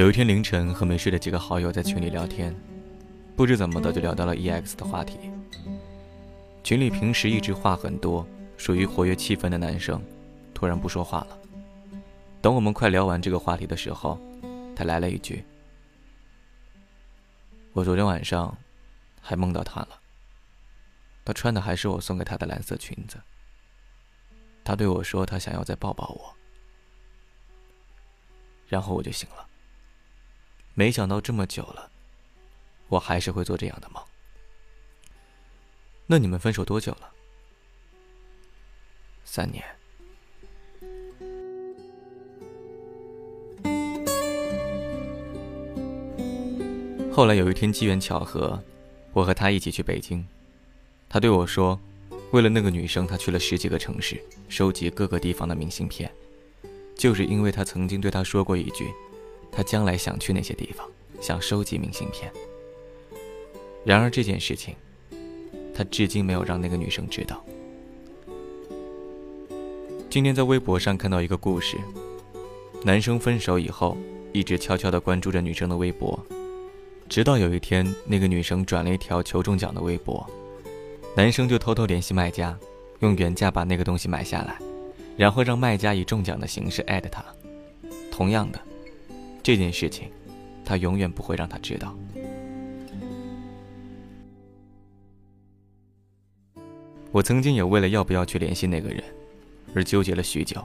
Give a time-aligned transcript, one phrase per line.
[0.00, 2.56] 有一天凌晨，和没睡的几个好友在群里聊天，
[3.36, 5.18] 不知怎么的就聊到了 EX 的话题。
[6.64, 10.02] 群里平时一直话很多、属于活跃气氛的男生，
[10.54, 11.38] 突然不说话了。
[12.40, 14.18] 等我们快聊完这个话题的时候，
[14.74, 15.44] 他来了一句
[17.74, 18.56] ：“我昨天晚上
[19.20, 20.00] 还梦到他了，
[21.26, 23.18] 他穿的还是我送给他的蓝色裙子。
[24.64, 26.34] 他对我说他想要再抱抱我。”
[28.66, 29.46] 然后我就醒了。
[30.74, 31.90] 没想到这么久了，
[32.88, 34.02] 我还是会做这样的梦。
[36.06, 37.10] 那你们分手多久了？
[39.24, 39.64] 三年。
[47.12, 48.62] 后来有一天机缘巧合，
[49.12, 50.26] 我和他一起去北京。
[51.08, 51.78] 他对我说，
[52.30, 56.10] 为了那个女生，他去了十几个城市，收集各个地方的明信片。
[56.96, 58.92] 就是因为他曾经对他说过一句，
[59.52, 60.86] 他将来想去那些地方，
[61.20, 62.32] 想收集明信片。
[63.84, 64.74] 然而这件事情，
[65.74, 67.44] 他至今没有让那个女生知道。
[70.08, 71.76] 今天在微博上看到一个故事，
[72.84, 73.96] 男生分手以后，
[74.32, 76.18] 一直悄悄地关注着女生的微博，
[77.08, 80.28] 直到有一天，那个女生转了一条求中奖的微博，
[81.16, 82.58] 男生就偷偷联系卖家，
[83.00, 84.58] 用原价把那个东西买下来。
[85.16, 87.22] 然后让卖家以中奖的形式艾特他。
[88.10, 88.60] 同样的，
[89.50, 90.08] 这件事情，
[90.64, 91.92] 他永远不会让他知道。
[97.10, 99.02] 我曾经也为了要不要去联系那个人，
[99.74, 100.64] 而纠结了许久。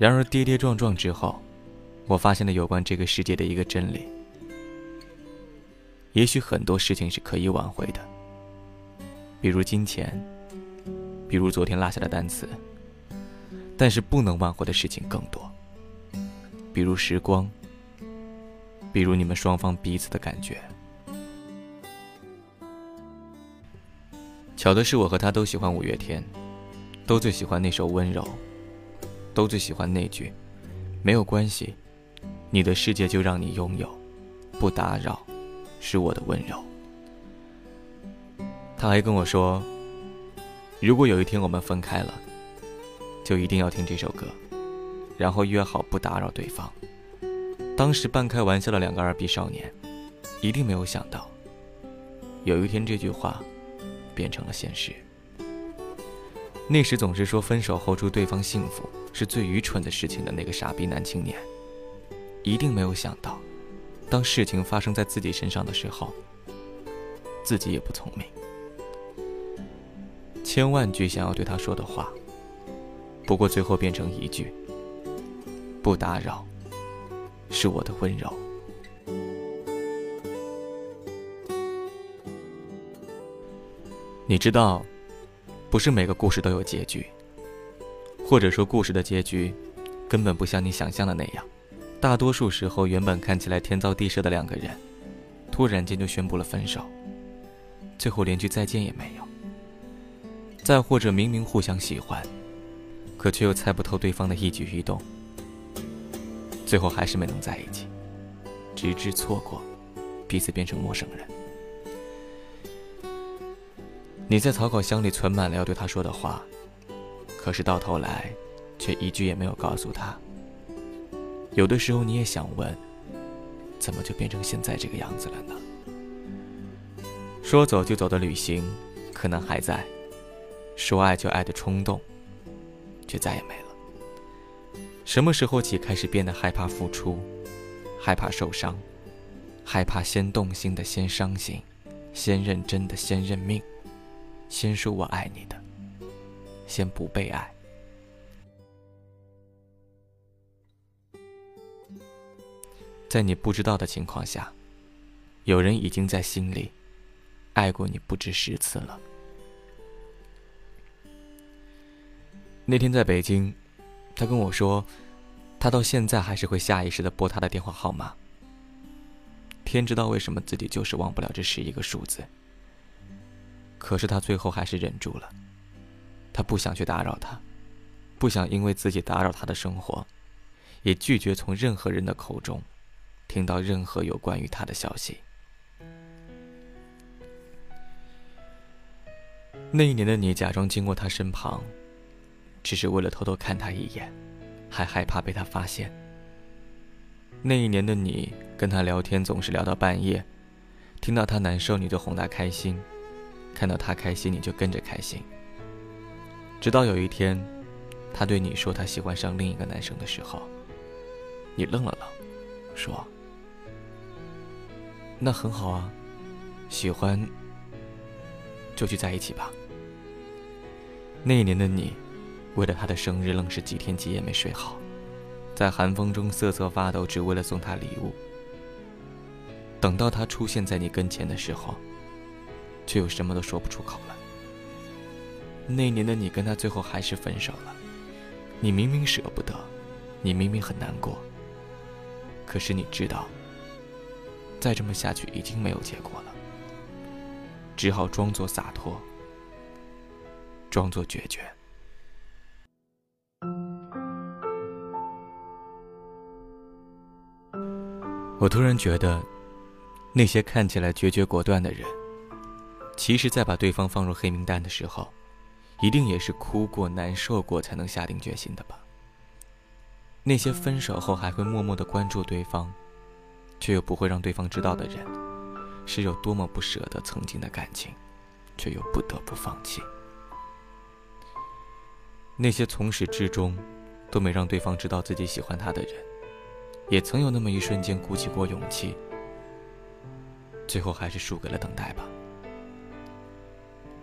[0.00, 1.40] 然而跌跌撞撞之后，
[2.08, 4.08] 我发现了有关这个世界的一个真理：
[6.10, 8.00] 也许很多事情是可以挽回的，
[9.40, 10.20] 比如金钱，
[11.28, 12.48] 比如昨天落下的单词。
[13.78, 15.48] 但是不能挽回的事情更多，
[16.74, 17.48] 比如时光，
[18.92, 20.60] 比如你们双方彼此的感觉。
[24.56, 26.22] 巧的是，我和他都喜欢五月天，
[27.06, 28.22] 都最喜欢那首《温柔》，
[29.32, 30.32] 都最喜欢那句
[31.02, 31.74] “没有关系，
[32.50, 33.88] 你的世界就让你拥有，
[34.58, 35.24] 不打扰，
[35.80, 36.62] 是我的温柔。”
[38.76, 39.62] 他还跟我说，
[40.80, 42.14] 如果有一天我们分开了。
[43.22, 44.26] 就一定要听这首歌，
[45.16, 46.68] 然后约好不打扰对方。
[47.80, 49.72] 当时半开玩笑的两个二逼少年，
[50.42, 51.30] 一定没有想到，
[52.44, 53.42] 有一天这句话
[54.14, 54.92] 变成了现实。
[56.68, 61.38] 那时总是说分手后祝对方幸福是最愚蠢的事情的那个傻逼男青年，
[62.42, 63.40] 一定没有想到，
[64.10, 66.12] 当事情发生在自己身上的时候，
[67.42, 68.26] 自己也不聪明。
[70.44, 72.12] 千万句想要对他说的话。
[73.24, 74.52] 不过最后变成一句
[75.82, 76.46] “不打扰”，
[77.50, 78.32] 是我的温柔。
[84.26, 84.84] 你知道，
[85.68, 87.04] 不是每个故事都有结局，
[88.24, 89.52] 或者说故事的结局
[90.08, 91.44] 根本不像你想象的那样。
[92.00, 94.70] 大多数时候，原本看起来天造地设的两个人，
[95.50, 96.80] 突然间就宣布了分手，
[97.98, 99.24] 最后连句再见也没有。
[100.62, 102.22] 再或者，明明互相喜欢。
[103.18, 104.98] 可却又猜不透对方的一举一动，
[106.70, 107.88] 最后还是没能在一起，
[108.76, 109.60] 直至错过，
[110.28, 111.26] 彼此变成陌生人。
[114.28, 116.40] 你在草稿箱里存满了要对他说的话，
[117.36, 118.32] 可是到头来，
[118.78, 120.16] 却一句也没有告诉他。
[121.54, 122.72] 有的时候你也想问，
[123.80, 125.56] 怎么就变成现在这个样子了呢？
[127.42, 128.62] 说走就走的旅行，
[129.12, 129.80] 可能还在；
[130.76, 132.00] 说爱就爱的冲动。
[133.08, 133.69] 却再也没了。
[135.04, 137.18] 什么时候起开始变得害怕付出，
[138.00, 138.78] 害怕受伤，
[139.64, 141.60] 害怕先动心的先伤心，
[142.12, 143.60] 先认真的先认命，
[144.48, 145.60] 先说我爱你的，
[146.66, 147.52] 先不被爱。
[153.08, 154.52] 在你不知道的情况下，
[155.42, 156.70] 有人已经在心里
[157.54, 159.00] 爱过你不止十次了。
[162.64, 163.52] 那天在北京，
[164.14, 164.84] 他跟我说，
[165.58, 168.14] 他到现在还是会下意识的拨他的电话号码。
[169.64, 172.22] 天知道为什么自己就是忘不了这十一个数字。
[173.78, 175.28] 可是他最后还是忍住了，
[176.32, 177.40] 他不想去打扰他，
[178.18, 180.06] 不想因为自己打扰他的生活，
[180.82, 182.62] 也拒绝从任何人的口中
[183.26, 185.18] 听到任何有关于他的消息。
[189.70, 191.62] 那一年的你假装经过他身旁。
[192.62, 194.12] 只是为了偷偷看他一眼，
[194.68, 195.92] 还害怕被他发现。
[197.42, 200.22] 那一年的你跟他聊天总是聊到半夜，
[201.00, 202.78] 听到他难受你就哄他开心，
[203.54, 205.22] 看到他开心你就跟着开心。
[206.60, 207.42] 直到有一天，
[208.12, 210.42] 他对你说他喜欢上另一个男生的时候，
[211.54, 212.08] 你愣了愣，
[212.76, 213.06] 说
[215.18, 215.90] ：“那很好啊，
[216.68, 217.26] 喜欢
[218.76, 219.50] 就去在一起吧。”
[221.24, 221.94] 那一年的你，
[222.56, 224.76] 为了他的生日，愣是几天几夜没睡好。
[225.54, 228.12] 在寒风中瑟瑟发抖，只为了送他礼物。
[229.80, 231.74] 等到他出现在你跟前的时候，
[232.86, 234.16] 却又什么都说不出口了。
[235.66, 237.74] 那年的你跟他最后还是分手了，
[238.60, 239.54] 你明明舍不得，
[240.22, 241.18] 你明明很难过。
[242.46, 243.26] 可是你知道，
[244.58, 246.34] 再这么下去已经没有结果了，
[247.76, 249.00] 只好装作洒脱，
[250.68, 251.40] 装作决绝。
[258.40, 259.22] 我突然觉得，
[260.14, 261.86] 那些看起来决绝果断的人，
[262.96, 265.12] 其实，在把对方放入黑名单的时候，
[265.82, 268.78] 一定也是哭过、难受过才能下定决心的吧。
[270.22, 272.72] 那些分手后还会默默的关注对方，
[273.60, 275.04] 却又不会让对方知道的人，
[275.84, 277.92] 是有多么不舍得曾经的感情，
[278.56, 279.82] 却又不得不放弃。
[282.38, 283.54] 那些从始至终
[284.10, 286.09] 都没让对方知道自己喜欢他的人。
[286.90, 288.96] 也曾有那么一瞬间鼓起过勇气，
[290.66, 292.04] 最后还是输给了等待吧。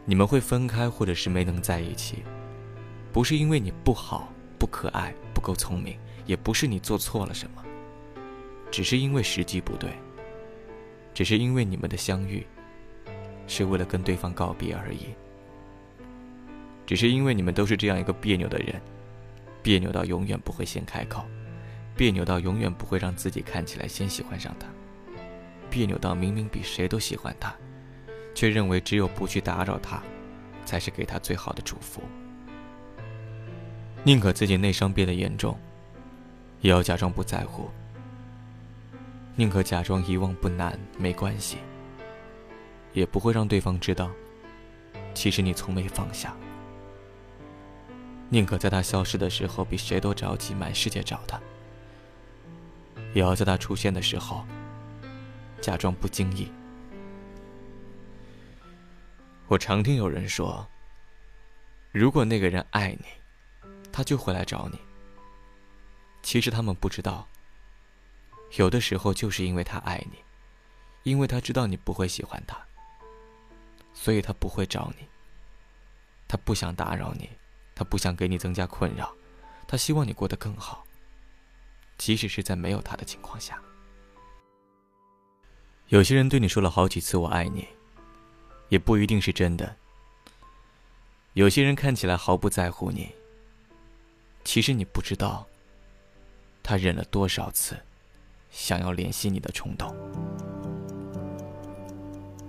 [0.05, 2.23] 你们会分开，或者是没能在一起，
[3.11, 7.61] 不是因为你不好、不可爱、不够聪明，也不是你做错了什么，
[8.71, 9.91] 只是因为时机不对，
[11.13, 12.47] 只是因为你们的相遇
[13.47, 15.07] 是为了跟对方告别而已，
[16.85, 18.81] 只是因为你们都是这样一个别扭的人，
[19.61, 21.25] 别扭到永远不会先开口。
[21.97, 24.67] 别扭到永远不会让自己看起来先喜欢上他，
[25.67, 27.53] 别扭到明明比谁都喜欢他，
[28.35, 30.01] 却认为只有不去打扰他，
[30.63, 32.03] 才是给他最好的祝福。
[34.03, 35.57] 宁可自己内伤变得严重，
[36.61, 37.71] 也要假装不在乎；
[39.35, 41.57] 宁可假装遗忘不难没关系，
[42.93, 44.11] 也不会让对方知道，
[45.15, 46.35] 其实你从没放下。
[48.29, 51.41] 宁可在他消失的时候比谁都着急，满世界找他。
[53.13, 54.45] 也要在他出现的时候，
[55.61, 56.51] 假装不经意。
[59.47, 60.67] 我常听有人说，
[61.91, 63.05] 如果那个人爱你，
[63.91, 64.79] 他就会来找你。
[66.21, 67.27] 其实他们不知道，
[68.57, 70.17] 有的时候就是因为他爱你，
[71.03, 72.57] 因为他知道你不会喜欢他，
[73.93, 75.07] 所以他不会找你。
[76.27, 77.29] 他不想打扰你，
[77.73, 79.13] 他不想给你增加困扰，
[79.65, 80.85] 他希望你过得更好。
[81.97, 83.61] 即使是在没有他的情况下，
[85.87, 87.67] 有些人对你说了好几次“我爱你”，
[88.69, 89.75] 也不一定是真的。
[91.33, 93.11] 有些人看起来毫不在乎你，
[94.43, 95.47] 其实你不知道，
[96.63, 97.77] 他忍了多少次
[98.49, 99.95] 想要联系你的冲动。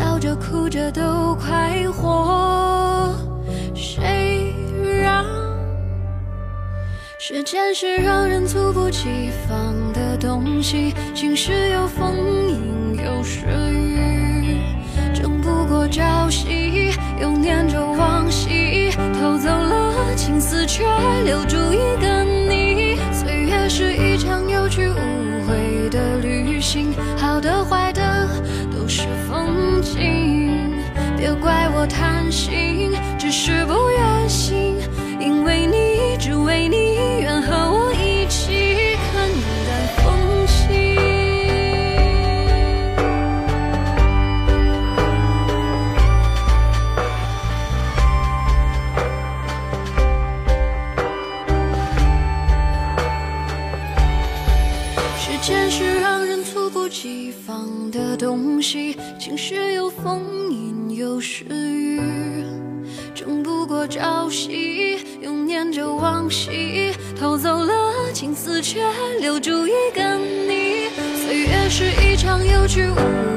[0.00, 3.14] 笑着哭着都快活，
[3.74, 4.54] 谁
[5.02, 5.22] 让
[7.18, 10.94] 时间是让人猝不及防的东西？
[11.14, 12.16] 晴时有风，
[12.48, 14.56] 阴有时雨，
[15.12, 18.90] 争不过朝夕，又念着往昔，
[19.20, 20.82] 偷走了青丝，却
[21.26, 22.96] 留住一个你。
[23.12, 24.94] 岁月是一场有去无
[25.46, 27.89] 回的旅行，好的坏
[31.80, 34.76] 我贪心，只是不愿醒，
[35.18, 36.76] 因为你，只为你，
[37.22, 39.26] 愿和我一起看
[39.66, 40.94] 淡风轻。
[55.16, 58.98] 时间是让人猝不及防的东西。
[59.18, 60.20] 晴时有风，
[60.50, 61.98] 阴有时雨，
[63.14, 68.82] 争不过朝夕，又念着往昔，偷走了青丝，却
[69.18, 70.90] 留住一个你。
[71.24, 73.29] 岁月是一场有去无